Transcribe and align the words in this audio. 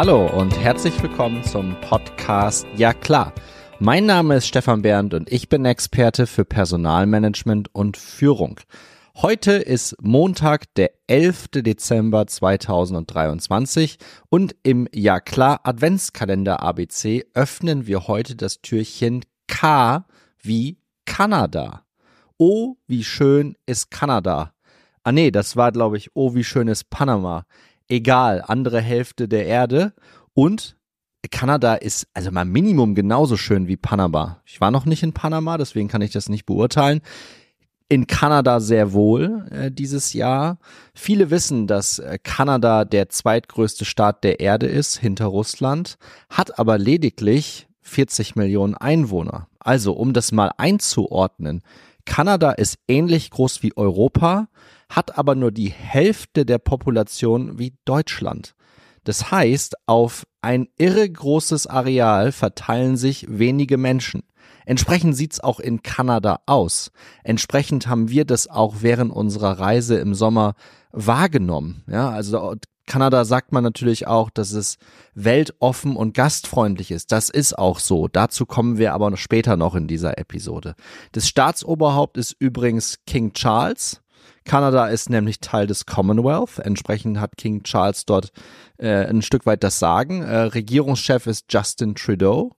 Hallo 0.00 0.26
und 0.26 0.56
herzlich 0.56 1.02
willkommen 1.02 1.42
zum 1.42 1.74
Podcast 1.80 2.68
Ja 2.76 2.92
klar. 2.92 3.32
Mein 3.80 4.06
Name 4.06 4.36
ist 4.36 4.46
Stefan 4.46 4.82
Bernd 4.82 5.12
und 5.12 5.28
ich 5.28 5.48
bin 5.48 5.64
Experte 5.64 6.28
für 6.28 6.44
Personalmanagement 6.44 7.74
und 7.74 7.96
Führung. 7.96 8.60
Heute 9.16 9.54
ist 9.54 9.96
Montag, 10.00 10.72
der 10.74 10.92
11. 11.08 11.48
Dezember 11.50 12.28
2023 12.28 13.98
und 14.28 14.54
im 14.62 14.86
Ja 14.94 15.18
klar 15.18 15.62
Adventskalender 15.64 16.62
ABC 16.62 17.26
öffnen 17.34 17.88
wir 17.88 18.06
heute 18.06 18.36
das 18.36 18.60
Türchen 18.60 19.24
K 19.48 20.06
wie 20.40 20.78
Kanada. 21.06 21.82
Oh, 22.36 22.76
wie 22.86 23.02
schön 23.02 23.56
ist 23.66 23.90
Kanada. 23.90 24.52
Ah 25.02 25.10
nee, 25.10 25.32
das 25.32 25.56
war 25.56 25.72
glaube 25.72 25.96
ich, 25.96 26.10
oh, 26.14 26.36
wie 26.36 26.44
schön 26.44 26.68
ist 26.68 26.88
Panama. 26.88 27.46
Egal, 27.88 28.42
andere 28.46 28.80
Hälfte 28.80 29.28
der 29.28 29.46
Erde 29.46 29.94
und 30.34 30.76
Kanada 31.30 31.74
ist 31.74 32.06
also 32.14 32.30
mal 32.30 32.44
Minimum 32.44 32.94
genauso 32.94 33.36
schön 33.36 33.66
wie 33.66 33.76
Panama. 33.76 34.40
Ich 34.44 34.60
war 34.60 34.70
noch 34.70 34.84
nicht 34.84 35.02
in 35.02 35.12
Panama, 35.12 35.58
deswegen 35.58 35.88
kann 35.88 36.02
ich 36.02 36.12
das 36.12 36.28
nicht 36.28 36.46
beurteilen. 36.46 37.00
In 37.88 38.06
Kanada 38.06 38.60
sehr 38.60 38.92
wohl 38.92 39.46
äh, 39.50 39.70
dieses 39.70 40.12
Jahr. 40.12 40.58
Viele 40.94 41.30
wissen, 41.30 41.66
dass 41.66 41.98
äh, 41.98 42.18
Kanada 42.22 42.84
der 42.84 43.08
zweitgrößte 43.08 43.84
Staat 43.84 44.24
der 44.24 44.40
Erde 44.40 44.66
ist, 44.66 44.98
hinter 44.98 45.26
Russland, 45.26 45.96
hat 46.28 46.58
aber 46.58 46.76
lediglich 46.78 47.66
40 47.80 48.36
Millionen 48.36 48.74
Einwohner. 48.74 49.48
Also, 49.58 49.94
um 49.94 50.12
das 50.12 50.32
mal 50.32 50.52
einzuordnen, 50.58 51.62
Kanada 52.04 52.52
ist 52.52 52.78
ähnlich 52.88 53.30
groß 53.30 53.62
wie 53.62 53.76
Europa, 53.76 54.48
hat 54.88 55.18
aber 55.18 55.34
nur 55.34 55.52
die 55.52 55.70
Hälfte 55.70 56.46
der 56.46 56.58
Population 56.58 57.58
wie 57.58 57.74
Deutschland. 57.84 58.54
Das 59.04 59.30
heißt, 59.30 59.76
auf 59.86 60.26
ein 60.42 60.68
irre 60.76 61.08
großes 61.08 61.66
Areal 61.66 62.32
verteilen 62.32 62.96
sich 62.96 63.26
wenige 63.28 63.78
Menschen. 63.78 64.22
Entsprechend 64.66 65.16
sieht's 65.16 65.40
auch 65.40 65.60
in 65.60 65.82
Kanada 65.82 66.40
aus. 66.46 66.90
Entsprechend 67.24 67.86
haben 67.86 68.10
wir 68.10 68.24
das 68.24 68.48
auch 68.48 68.76
während 68.80 69.12
unserer 69.12 69.58
Reise 69.58 69.96
im 69.96 70.14
Sommer 70.14 70.54
wahrgenommen. 70.92 71.84
Ja, 71.86 72.10
also 72.10 72.54
Kanada 72.88 73.24
sagt 73.24 73.52
man 73.52 73.62
natürlich 73.62 74.06
auch, 74.06 74.30
dass 74.30 74.52
es 74.52 74.78
weltoffen 75.14 75.94
und 75.94 76.14
gastfreundlich 76.14 76.90
ist. 76.90 77.12
Das 77.12 77.30
ist 77.30 77.56
auch 77.56 77.78
so. 77.78 78.08
Dazu 78.08 78.46
kommen 78.46 78.78
wir 78.78 78.94
aber 78.94 79.16
später 79.16 79.56
noch 79.56 79.74
in 79.74 79.86
dieser 79.86 80.18
Episode. 80.18 80.74
Das 81.12 81.28
Staatsoberhaupt 81.28 82.16
ist 82.16 82.34
übrigens 82.38 82.98
King 83.06 83.32
Charles. 83.34 84.00
Kanada 84.48 84.88
ist 84.88 85.10
nämlich 85.10 85.38
Teil 85.38 85.68
des 85.68 85.86
Commonwealth. 85.86 86.58
Entsprechend 86.58 87.20
hat 87.20 87.36
King 87.36 87.62
Charles 87.62 88.06
dort 88.06 88.32
äh, 88.78 89.06
ein 89.06 89.22
Stück 89.22 89.46
weit 89.46 89.62
das 89.62 89.78
Sagen. 89.78 90.22
Äh, 90.22 90.36
Regierungschef 90.38 91.28
ist 91.28 91.44
Justin 91.52 91.94
Trudeau. 91.94 92.52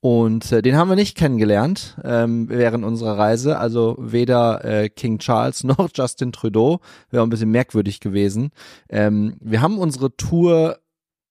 Und 0.00 0.50
äh, 0.50 0.62
den 0.62 0.76
haben 0.76 0.88
wir 0.88 0.96
nicht 0.96 1.16
kennengelernt 1.16 1.96
ähm, 2.04 2.48
während 2.48 2.84
unserer 2.84 3.18
Reise. 3.18 3.58
Also 3.58 3.96
weder 3.98 4.64
äh, 4.64 4.88
King 4.88 5.18
Charles 5.18 5.62
noch 5.64 5.90
Justin 5.94 6.32
Trudeau. 6.32 6.80
Wäre 7.10 7.22
ein 7.22 7.30
bisschen 7.30 7.50
merkwürdig 7.50 8.00
gewesen. 8.00 8.50
Ähm, 8.88 9.36
wir 9.40 9.62
haben 9.62 9.78
unsere 9.78 10.16
Tour 10.16 10.78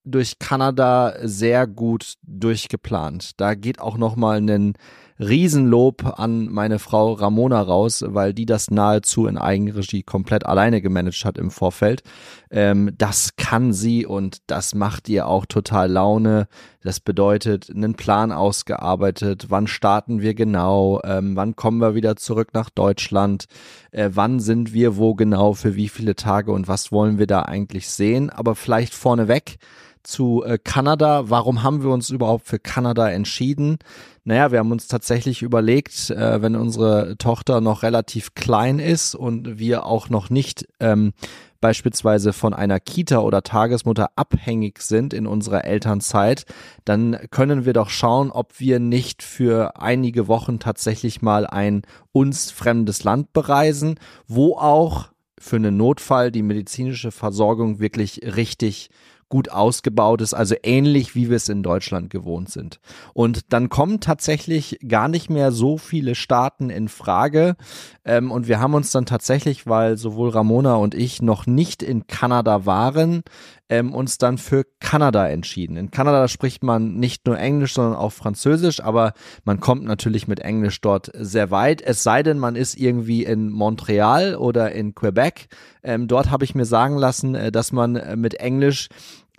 durch 0.03 0.37
Kanada 0.37 1.15
sehr 1.23 1.67
gut 1.67 2.15
durchgeplant. 2.21 3.31
Da 3.41 3.55
geht 3.55 3.81
auch 3.81 3.97
noch 3.97 4.15
mal 4.15 4.39
ein 4.39 4.73
Riesenlob 5.19 6.19
an 6.19 6.47
meine 6.51 6.77
Frau 6.77 7.13
Ramona 7.13 7.61
raus, 7.61 8.03
weil 8.05 8.33
die 8.33 8.45
das 8.45 8.69
nahezu 8.69 9.27
in 9.27 9.37
Eigenregie 9.37 10.03
komplett 10.03 10.45
alleine 10.45 10.81
gemanagt 10.81 11.23
hat 11.23 11.37
im 11.37 11.51
Vorfeld. 11.51 12.03
Ähm, 12.51 12.91
das 12.97 13.35
kann 13.37 13.71
sie 13.71 14.05
und 14.05 14.39
das 14.47 14.75
macht 14.75 15.07
ihr 15.07 15.27
auch 15.27 15.45
total 15.45 15.89
Laune. 15.89 16.47
Das 16.83 16.99
bedeutet, 16.99 17.69
einen 17.73 17.95
Plan 17.95 18.31
ausgearbeitet, 18.31 19.45
wann 19.49 19.67
starten 19.67 20.21
wir 20.21 20.33
genau, 20.33 21.01
ähm, 21.03 21.35
wann 21.35 21.55
kommen 21.55 21.79
wir 21.79 21.95
wieder 21.95 22.17
zurück 22.17 22.49
nach 22.53 22.69
Deutschland, 22.69 23.45
äh, 23.91 24.09
wann 24.13 24.39
sind 24.39 24.73
wir 24.73 24.97
wo 24.97 25.15
genau, 25.15 25.53
für 25.53 25.75
wie 25.75 25.89
viele 25.89 26.15
Tage 26.15 26.51
und 26.51 26.67
was 26.67 26.91
wollen 26.91 27.17
wir 27.19 27.27
da 27.27 27.43
eigentlich 27.43 27.89
sehen. 27.89 28.29
Aber 28.29 28.55
vielleicht 28.55 28.93
vorneweg, 28.93 29.57
zu 30.05 30.43
äh, 30.45 30.57
Kanada. 30.57 31.29
Warum 31.29 31.63
haben 31.63 31.83
wir 31.83 31.89
uns 31.89 32.09
überhaupt 32.09 32.47
für 32.47 32.59
Kanada 32.59 33.09
entschieden? 33.09 33.77
Naja, 34.23 34.51
wir 34.51 34.59
haben 34.59 34.71
uns 34.71 34.87
tatsächlich 34.87 35.41
überlegt, 35.41 36.09
äh, 36.09 36.41
wenn 36.41 36.55
unsere 36.55 37.17
Tochter 37.17 37.61
noch 37.61 37.83
relativ 37.83 38.33
klein 38.35 38.79
ist 38.79 39.15
und 39.15 39.59
wir 39.59 39.85
auch 39.85 40.09
noch 40.09 40.29
nicht 40.29 40.67
ähm, 40.79 41.13
beispielsweise 41.61 42.33
von 42.33 42.53
einer 42.53 42.79
Kita 42.79 43.19
oder 43.19 43.41
Tagesmutter 43.41 44.11
abhängig 44.15 44.81
sind 44.81 45.13
in 45.13 45.25
unserer 45.25 45.65
Elternzeit, 45.65 46.45
dann 46.85 47.17
können 47.31 47.65
wir 47.65 47.73
doch 47.73 47.89
schauen, 47.89 48.29
ob 48.31 48.59
wir 48.59 48.79
nicht 48.79 49.23
für 49.23 49.81
einige 49.81 50.27
Wochen 50.27 50.59
tatsächlich 50.59 51.21
mal 51.21 51.47
ein 51.47 51.81
uns 52.11 52.51
fremdes 52.51 53.03
Land 53.03 53.33
bereisen, 53.33 53.99
wo 54.27 54.57
auch 54.57 55.09
für 55.39 55.55
einen 55.55 55.77
Notfall 55.77 56.31
die 56.31 56.43
medizinische 56.43 57.11
Versorgung 57.11 57.79
wirklich 57.79 58.21
richtig 58.23 58.89
gut 59.29 59.49
ausgebaut 59.49 60.21
ist, 60.21 60.33
also 60.33 60.55
ähnlich 60.63 61.15
wie 61.15 61.29
wir 61.29 61.37
es 61.37 61.49
in 61.49 61.63
Deutschland 61.63 62.09
gewohnt 62.09 62.49
sind. 62.49 62.79
Und 63.13 63.53
dann 63.53 63.69
kommen 63.69 63.99
tatsächlich 63.99 64.79
gar 64.87 65.07
nicht 65.07 65.29
mehr 65.29 65.51
so 65.51 65.77
viele 65.77 66.15
Staaten 66.15 66.69
in 66.69 66.87
Frage. 66.89 67.55
Ähm, 68.03 68.31
und 68.31 68.47
wir 68.47 68.59
haben 68.59 68.73
uns 68.73 68.91
dann 68.91 69.05
tatsächlich, 69.05 69.67
weil 69.67 69.97
sowohl 69.97 70.29
Ramona 70.29 70.75
und 70.75 70.93
ich 70.93 71.21
noch 71.21 71.47
nicht 71.47 71.81
in 71.81 72.07
Kanada 72.07 72.65
waren, 72.65 73.23
ähm, 73.69 73.93
uns 73.93 74.17
dann 74.17 74.37
für 74.37 74.65
Kanada 74.79 75.27
entschieden. 75.27 75.77
In 75.77 75.91
Kanada 75.91 76.27
spricht 76.27 76.63
man 76.63 76.95
nicht 76.95 77.25
nur 77.25 77.37
Englisch, 77.39 77.73
sondern 77.73 77.95
auch 77.95 78.11
Französisch, 78.11 78.79
aber 78.79 79.13
man 79.43 79.59
kommt 79.59 79.83
natürlich 79.83 80.27
mit 80.27 80.39
Englisch 80.39 80.81
dort 80.81 81.11
sehr 81.13 81.51
weit. 81.51 81.81
Es 81.81 82.03
sei 82.03 82.21
denn, 82.21 82.37
man 82.37 82.55
ist 82.55 82.77
irgendwie 82.77 83.23
in 83.23 83.49
Montreal 83.49 84.35
oder 84.35 84.71
in 84.71 84.93
Quebec. 84.93 85.47
Ähm, 85.83 86.07
dort 86.07 86.29
habe 86.29 86.43
ich 86.43 86.53
mir 86.53 86.65
sagen 86.65 86.97
lassen, 86.97 87.35
äh, 87.35 87.51
dass 87.51 87.71
man 87.71 87.95
äh, 87.95 88.15
mit 88.15 88.35
Englisch 88.35 88.89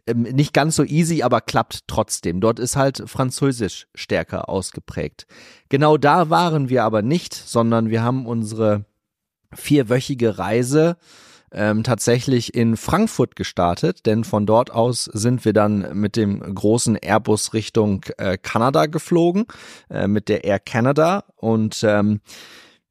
ähm, 0.08 0.22
nicht 0.22 0.52
ganz 0.52 0.76
so 0.76 0.82
easy, 0.82 1.22
aber 1.22 1.40
klappt 1.40 1.86
trotzdem. 1.86 2.40
Dort 2.40 2.58
ist 2.58 2.76
halt 2.76 3.04
Französisch 3.06 3.86
stärker 3.94 4.48
ausgeprägt. 4.48 5.26
Genau 5.68 5.96
da 5.96 6.30
waren 6.30 6.68
wir 6.68 6.84
aber 6.84 7.02
nicht, 7.02 7.34
sondern 7.34 7.90
wir 7.90 8.02
haben 8.02 8.26
unsere 8.26 8.84
vierwöchige 9.52 10.38
Reise 10.38 10.96
ähm, 11.52 11.82
tatsächlich 11.82 12.54
in 12.54 12.76
Frankfurt 12.76 13.36
gestartet, 13.36 14.06
denn 14.06 14.24
von 14.24 14.46
dort 14.46 14.70
aus 14.70 15.04
sind 15.04 15.44
wir 15.44 15.52
dann 15.52 15.98
mit 15.98 16.16
dem 16.16 16.40
großen 16.40 16.96
Airbus 16.96 17.54
Richtung 17.54 18.04
äh, 18.18 18.36
Kanada 18.36 18.86
geflogen, 18.86 19.46
äh, 19.90 20.08
mit 20.08 20.28
der 20.28 20.44
Air 20.44 20.58
Canada 20.60 21.24
und 21.36 21.82
ähm, 21.82 22.20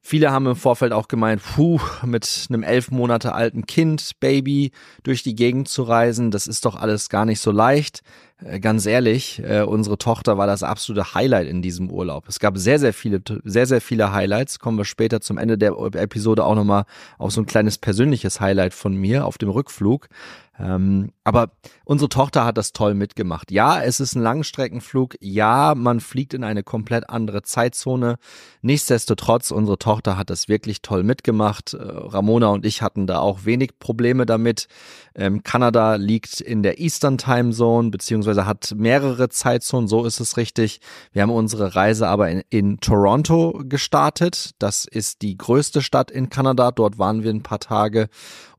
Viele 0.07 0.31
haben 0.31 0.45
im 0.45 0.55
Vorfeld 0.55 0.93
auch 0.93 1.07
gemeint, 1.07 1.41
puh, 1.41 1.79
mit 2.05 2.45
einem 2.49 2.61
elf 2.61 2.91
Monate 2.91 3.33
alten 3.33 3.66
Kind, 3.66 4.11
Baby 4.19 4.69
durch 5.01 5.23
die 5.23 5.33
Gegend 5.33 5.67
zu 5.67 5.81
reisen, 5.81 6.29
das 6.29 6.45
ist 6.45 6.63
doch 6.63 6.75
alles 6.75 7.09
gar 7.09 7.25
nicht 7.25 7.39
so 7.39 7.49
leicht. 7.49 8.01
Äh, 8.44 8.59
ganz 8.59 8.85
ehrlich, 8.85 9.41
äh, 9.44 9.62
unsere 9.62 9.97
Tochter 9.97 10.38
war 10.38 10.47
das 10.47 10.63
absolute 10.63 11.13
Highlight 11.13 11.47
in 11.47 11.62
diesem 11.62 11.90
Urlaub. 11.90 12.28
Es 12.28 12.40
gab 12.40 12.57
sehr, 12.57 12.79
sehr 12.79 12.94
viele, 12.94 13.22
sehr, 13.44 13.66
sehr 13.66 13.81
viele 13.81 14.12
Highlights. 14.12 14.59
Kommen 14.59 14.78
wir 14.78 14.85
später 14.85 15.22
zum 15.22 15.38
Ende 15.38 15.57
der 15.57 15.73
Episode 15.94 16.44
auch 16.44 16.56
nochmal 16.56 16.85
auf 17.18 17.31
so 17.31 17.41
ein 17.41 17.46
kleines 17.46 17.78
persönliches 17.78 18.41
Highlight 18.41 18.73
von 18.73 18.96
mir 18.96 19.25
auf 19.25 19.38
dem 19.38 19.50
Rückflug. 19.50 20.09
Ähm, 20.57 21.11
aber 21.23 21.51
unsere 21.83 22.07
Tochter 22.07 22.45
hat 22.45 22.57
das 22.57 22.71
toll 22.71 22.93
mitgemacht. 22.93 23.51
Ja, 23.51 23.81
es 23.81 23.99
ist 23.99 24.16
ein 24.16 24.21
Langstreckenflug. 24.21 25.16
Ja, 25.19 25.73
man 25.75 25.99
fliegt 25.99 26.33
in 26.33 26.43
eine 26.43 26.63
komplett 26.63 27.09
andere 27.09 27.41
Zeitzone. 27.41 28.17
Nichtsdestotrotz, 28.61 29.51
unsere 29.51 29.77
Tochter 29.77 30.17
hat 30.17 30.29
das 30.29 30.47
wirklich 30.47 30.81
toll 30.81 31.03
mitgemacht. 31.03 31.73
Äh, 31.73 31.77
Ramona 31.81 32.47
und 32.47 32.66
ich 32.66 32.81
hatten 32.81 33.05
da 33.05 33.19
auch 33.19 33.43
wenig 33.43 33.79
Probleme 33.79 34.25
damit. 34.25 34.67
Ähm, 35.13 35.43
Kanada 35.43 35.96
liegt 35.96 36.40
in 36.40 36.63
der 36.63 36.79
Eastern 36.79 37.17
Time 37.17 37.52
Zone, 37.52 37.90
beziehungsweise 37.90 38.46
hat 38.46 38.73
mehrere 38.75 39.29
Zeitzonen, 39.29 39.87
so 39.87 40.05
ist 40.05 40.19
es 40.19 40.37
richtig. 40.37 40.79
Wir 41.11 41.22
haben 41.22 41.31
unsere 41.31 41.75
Reise 41.75 42.07
aber 42.07 42.29
in, 42.29 42.43
in 42.49 42.79
Toronto 42.79 43.61
gestartet. 43.66 44.52
Das 44.59 44.85
ist 44.85 45.22
die 45.22 45.37
größte 45.37 45.81
Stadt 45.81 46.11
in 46.11 46.29
Kanada. 46.29 46.72
Dort 46.72 46.97
waren 46.97 47.23
wir 47.23 47.31
ein 47.31 47.43
paar 47.43 47.59
Tage 47.59 48.09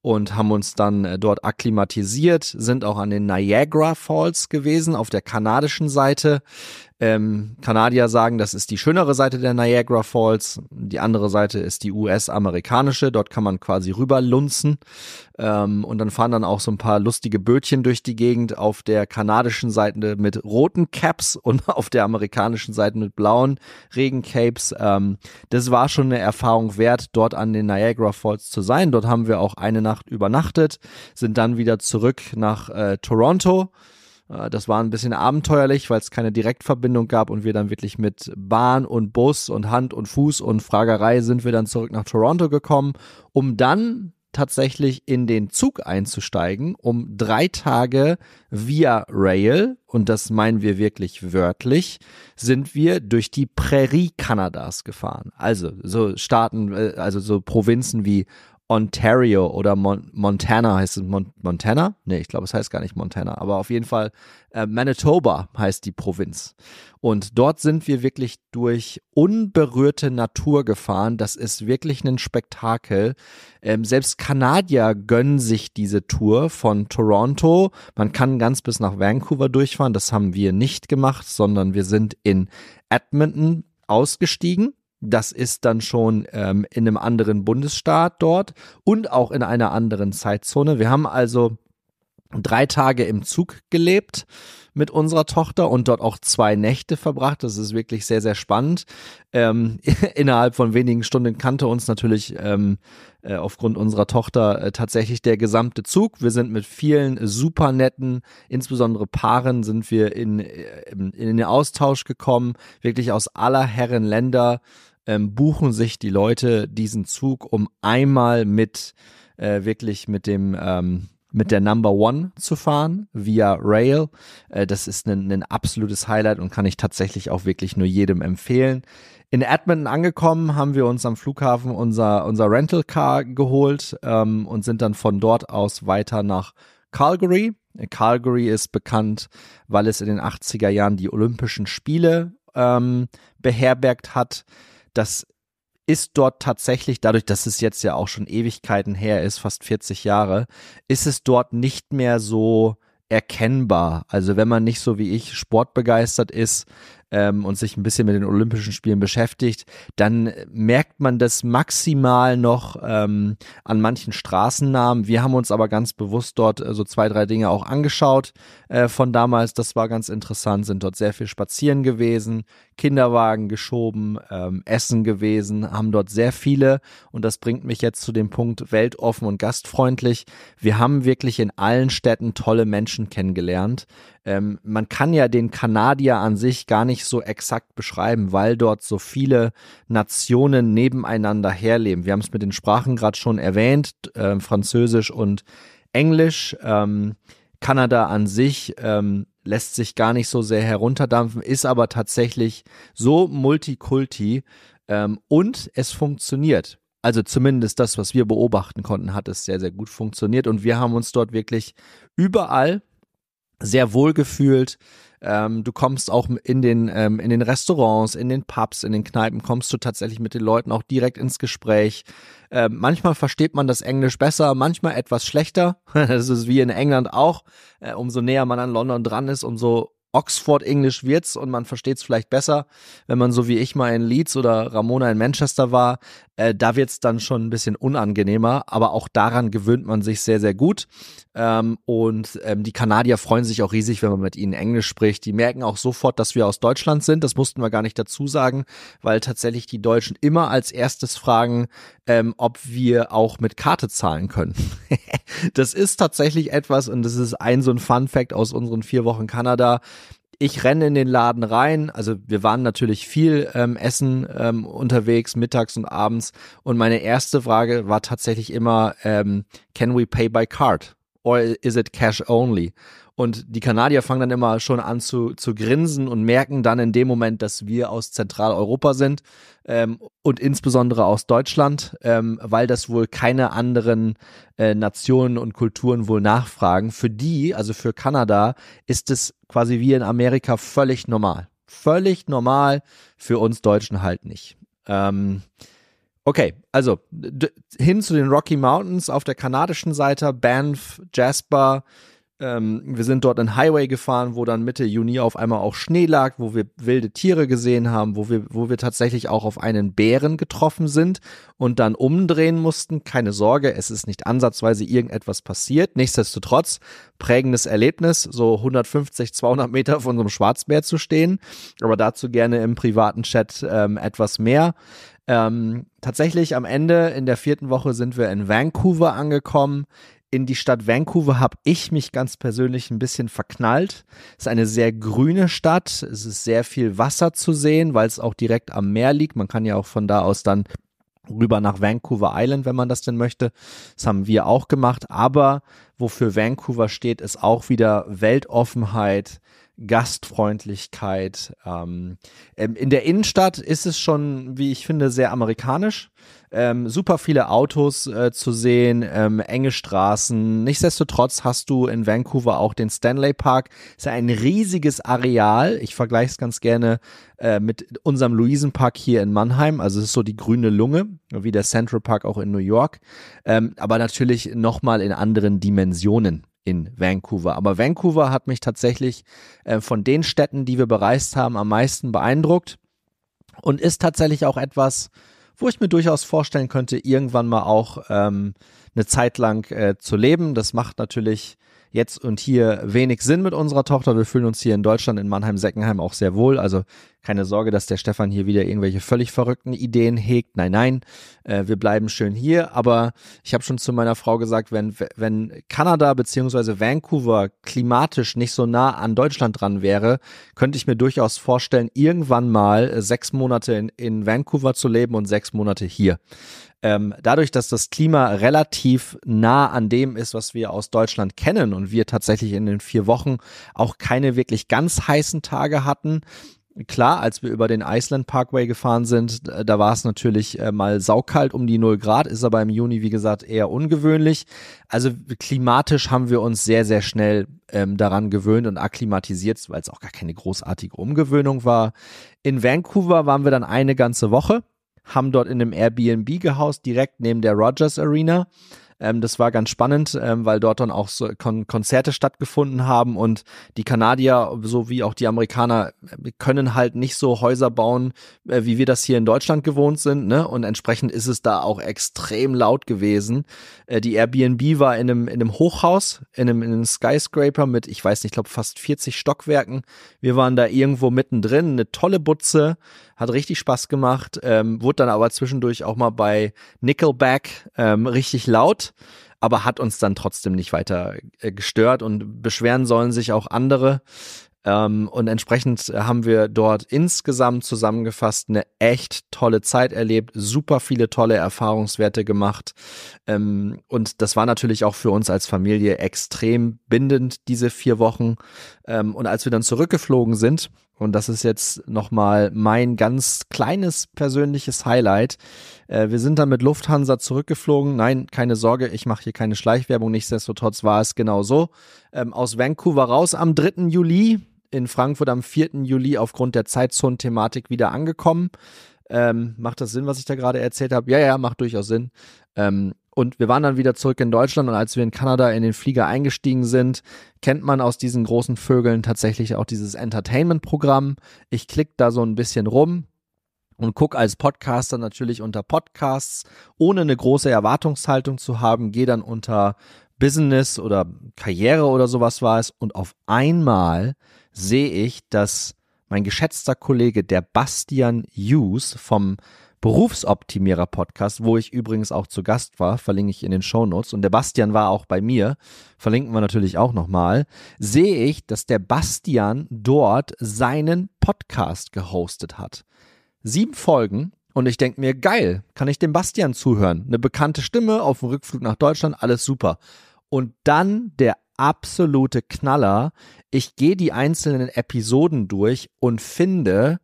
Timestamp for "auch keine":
423.75-424.37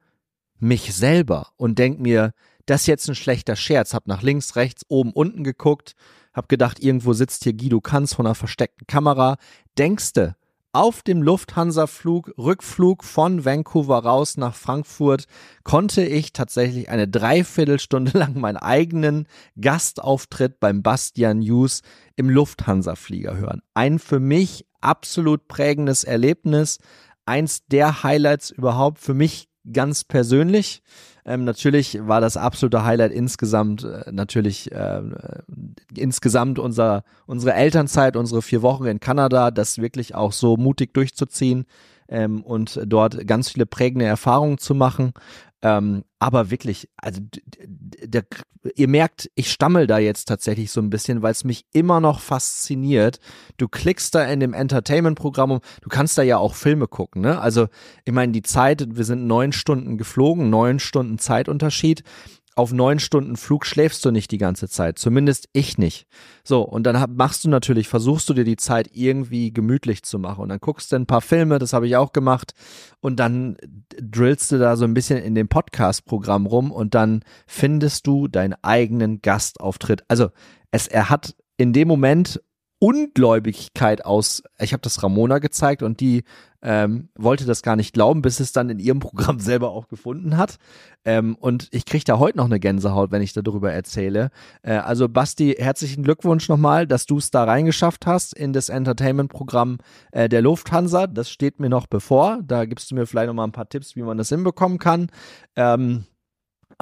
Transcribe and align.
mich 0.58 0.94
selber 0.94 1.52
und 1.56 1.78
denke 1.78 2.02
mir, 2.02 2.32
das 2.66 2.82
ist 2.82 2.86
jetzt 2.86 3.08
ein 3.08 3.14
schlechter 3.14 3.56
Scherz. 3.56 3.94
Hab 3.94 4.06
nach 4.06 4.22
links, 4.22 4.56
rechts, 4.56 4.84
oben, 4.88 5.12
unten 5.12 5.44
geguckt, 5.44 5.94
hab 6.32 6.48
gedacht, 6.48 6.80
irgendwo 6.80 7.12
sitzt 7.12 7.44
hier 7.44 7.52
Guido 7.52 7.80
Kanz 7.80 8.14
von 8.14 8.26
einer 8.26 8.34
versteckten 8.34 8.86
Kamera. 8.86 9.36
Denkste, 9.76 10.36
auf 10.72 11.02
dem 11.02 11.22
Lufthansa-Flug, 11.22 12.32
Rückflug 12.38 13.04
von 13.04 13.44
Vancouver 13.44 13.98
raus 13.98 14.38
nach 14.38 14.54
Frankfurt, 14.54 15.26
konnte 15.64 16.02
ich 16.02 16.32
tatsächlich 16.32 16.88
eine 16.88 17.06
Dreiviertelstunde 17.06 18.12
lang 18.18 18.38
meinen 18.38 18.56
eigenen 18.56 19.28
Gastauftritt 19.60 20.60
beim 20.60 20.82
Bastian 20.82 21.40
News 21.40 21.82
im 22.16 22.30
Lufthansa-Flieger 22.30 23.36
hören. 23.36 23.60
Ein 23.74 23.98
für 23.98 24.20
mich 24.20 24.66
absolut 24.80 25.46
prägendes 25.46 26.04
Erlebnis, 26.04 26.78
eins 27.26 27.66
der 27.66 28.02
Highlights 28.02 28.50
überhaupt 28.50 28.98
für 28.98 29.14
mich 29.14 29.48
ganz 29.70 30.04
persönlich. 30.04 30.82
Ähm, 31.24 31.44
natürlich 31.44 31.98
war 32.06 32.20
das 32.20 32.36
absolute 32.36 32.84
Highlight 32.84 33.12
insgesamt 33.12 33.84
äh, 33.84 34.10
natürlich 34.10 34.72
äh, 34.72 35.02
insgesamt 35.96 36.58
unser, 36.58 37.04
unsere 37.26 37.54
Elternzeit, 37.54 38.16
unsere 38.16 38.42
vier 38.42 38.62
Wochen 38.62 38.86
in 38.86 38.98
Kanada, 38.98 39.50
das 39.50 39.78
wirklich 39.78 40.14
auch 40.14 40.32
so 40.32 40.56
mutig 40.56 40.94
durchzuziehen 40.94 41.66
ähm, 42.08 42.42
und 42.42 42.80
dort 42.86 43.26
ganz 43.26 43.50
viele 43.50 43.66
prägende 43.66 44.04
Erfahrungen 44.04 44.58
zu 44.58 44.74
machen. 44.74 45.12
Ähm, 45.62 46.04
aber 46.18 46.50
wirklich, 46.50 46.88
also 46.96 47.20
der, 48.02 48.24
ihr 48.74 48.88
merkt, 48.88 49.30
ich 49.34 49.50
stammel 49.50 49.86
da 49.86 49.98
jetzt 49.98 50.26
tatsächlich 50.26 50.70
so 50.70 50.80
ein 50.80 50.90
bisschen, 50.90 51.22
weil 51.22 51.32
es 51.32 51.44
mich 51.44 51.66
immer 51.72 52.00
noch 52.00 52.20
fasziniert. 52.20 53.20
Du 53.56 53.68
klickst 53.68 54.14
da 54.14 54.24
in 54.24 54.40
dem 54.40 54.54
Entertainment-Programm 54.54 55.52
um, 55.52 55.60
du 55.80 55.88
kannst 55.88 56.18
da 56.18 56.22
ja 56.22 56.38
auch 56.38 56.54
Filme 56.54 56.88
gucken, 56.88 57.22
ne? 57.22 57.40
Also, 57.40 57.68
ich 58.04 58.12
meine, 58.12 58.32
die 58.32 58.42
Zeit, 58.42 58.96
wir 58.96 59.04
sind 59.04 59.26
neun 59.26 59.52
Stunden 59.52 59.98
geflogen, 59.98 60.50
neun 60.50 60.78
Stunden 60.80 61.18
Zeitunterschied 61.18 62.02
auf 62.54 62.72
neun 62.72 62.98
Stunden 62.98 63.36
Flug 63.36 63.64
schläfst 63.64 64.04
du 64.04 64.10
nicht 64.10 64.30
die 64.30 64.38
ganze 64.38 64.68
Zeit. 64.68 64.98
Zumindest 64.98 65.48
ich 65.52 65.78
nicht. 65.78 66.06
So, 66.44 66.62
und 66.62 66.84
dann 66.84 67.14
machst 67.14 67.44
du 67.44 67.48
natürlich, 67.48 67.88
versuchst 67.88 68.28
du 68.28 68.34
dir 68.34 68.44
die 68.44 68.56
Zeit 68.56 68.90
irgendwie 68.92 69.52
gemütlich 69.52 70.02
zu 70.02 70.18
machen. 70.18 70.42
Und 70.42 70.48
dann 70.50 70.60
guckst 70.60 70.92
du 70.92 70.96
ein 70.96 71.06
paar 71.06 71.22
Filme, 71.22 71.58
das 71.58 71.72
habe 71.72 71.86
ich 71.86 71.96
auch 71.96 72.12
gemacht. 72.12 72.52
Und 73.00 73.16
dann 73.16 73.56
drillst 74.00 74.52
du 74.52 74.58
da 74.58 74.76
so 74.76 74.84
ein 74.84 74.94
bisschen 74.94 75.18
in 75.18 75.34
dem 75.34 75.48
Podcast-Programm 75.48 76.46
rum 76.46 76.70
und 76.70 76.94
dann 76.94 77.22
findest 77.46 78.06
du 78.06 78.28
deinen 78.28 78.54
eigenen 78.62 79.22
Gastauftritt. 79.22 80.04
Also, 80.08 80.28
es, 80.70 80.88
er 80.88 81.10
hat 81.10 81.34
in 81.56 81.72
dem 81.72 81.88
Moment 81.88 82.40
Ungläubigkeit 82.82 84.04
aus. 84.04 84.42
Ich 84.58 84.72
habe 84.72 84.80
das 84.80 85.04
Ramona 85.04 85.38
gezeigt 85.38 85.84
und 85.84 86.00
die 86.00 86.24
ähm, 86.62 87.10
wollte 87.14 87.44
das 87.44 87.62
gar 87.62 87.76
nicht 87.76 87.94
glauben, 87.94 88.22
bis 88.22 88.40
es 88.40 88.50
dann 88.50 88.70
in 88.70 88.80
ihrem 88.80 88.98
Programm 88.98 89.38
selber 89.38 89.70
auch 89.70 89.86
gefunden 89.86 90.36
hat. 90.36 90.56
Ähm, 91.04 91.36
und 91.36 91.68
ich 91.70 91.84
kriege 91.84 92.02
da 92.02 92.18
heute 92.18 92.38
noch 92.38 92.46
eine 92.46 92.58
Gänsehaut, 92.58 93.12
wenn 93.12 93.22
ich 93.22 93.34
darüber 93.34 93.72
erzähle. 93.72 94.30
Äh, 94.62 94.72
also 94.72 95.08
Basti, 95.08 95.54
herzlichen 95.56 96.02
Glückwunsch 96.02 96.48
nochmal, 96.48 96.88
dass 96.88 97.06
du 97.06 97.18
es 97.18 97.30
da 97.30 97.44
reingeschafft 97.44 98.04
hast 98.04 98.34
in 98.34 98.52
das 98.52 98.68
Entertainment-Programm 98.68 99.78
äh, 100.10 100.28
der 100.28 100.42
Lufthansa. 100.42 101.06
Das 101.06 101.30
steht 101.30 101.60
mir 101.60 101.68
noch 101.68 101.86
bevor. 101.86 102.40
Da 102.44 102.64
gibst 102.64 102.90
du 102.90 102.96
mir 102.96 103.06
vielleicht 103.06 103.28
nochmal 103.28 103.46
ein 103.46 103.52
paar 103.52 103.68
Tipps, 103.68 103.94
wie 103.94 104.02
man 104.02 104.18
das 104.18 104.28
hinbekommen 104.28 104.78
kann. 104.78 105.06
Ähm, 105.54 106.06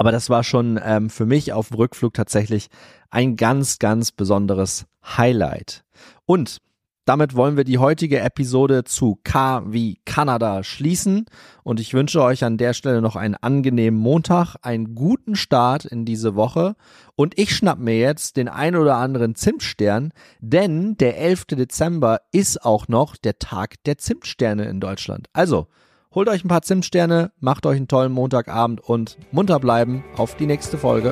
aber 0.01 0.11
das 0.11 0.31
war 0.31 0.43
schon 0.43 0.79
ähm, 0.83 1.11
für 1.11 1.27
mich 1.27 1.53
auf 1.53 1.67
dem 1.67 1.77
Rückflug 1.77 2.15
tatsächlich 2.15 2.69
ein 3.11 3.35
ganz, 3.35 3.77
ganz 3.77 4.11
besonderes 4.11 4.87
Highlight. 5.05 5.83
Und 6.25 6.57
damit 7.05 7.35
wollen 7.35 7.55
wir 7.55 7.65
die 7.65 7.77
heutige 7.77 8.19
Episode 8.19 8.83
zu 8.83 9.19
K 9.23 9.61
wie 9.67 9.99
Kanada 10.03 10.63
schließen 10.63 11.25
und 11.61 11.79
ich 11.79 11.93
wünsche 11.93 12.23
euch 12.23 12.43
an 12.43 12.57
der 12.57 12.73
Stelle 12.73 12.99
noch 12.99 13.15
einen 13.15 13.35
angenehmen 13.35 13.99
Montag, 13.99 14.55
einen 14.63 14.95
guten 14.95 15.35
Start 15.35 15.85
in 15.85 16.03
diese 16.03 16.33
Woche 16.33 16.73
und 17.15 17.37
ich 17.37 17.55
schnapp 17.55 17.77
mir 17.77 17.99
jetzt 17.99 18.37
den 18.37 18.47
ein 18.47 18.75
oder 18.75 18.97
anderen 18.97 19.35
Zimtstern, 19.35 20.13
denn 20.39 20.97
der 20.97 21.19
11. 21.19 21.45
Dezember 21.45 22.21
ist 22.31 22.65
auch 22.65 22.87
noch 22.87 23.17
der 23.17 23.37
Tag 23.37 23.75
der 23.83 23.99
Zimtsterne 23.99 24.65
in 24.65 24.79
Deutschland. 24.79 25.27
Also, 25.31 25.67
holt 26.13 26.29
euch 26.29 26.43
ein 26.43 26.49
paar 26.49 26.61
Zimtsterne, 26.61 27.31
macht 27.39 27.65
euch 27.65 27.77
einen 27.77 27.87
tollen 27.87 28.11
Montagabend 28.11 28.81
und 28.81 29.17
munter 29.31 29.59
bleiben 29.59 30.03
auf 30.17 30.35
die 30.35 30.47
nächste 30.47 30.77
Folge. 30.77 31.11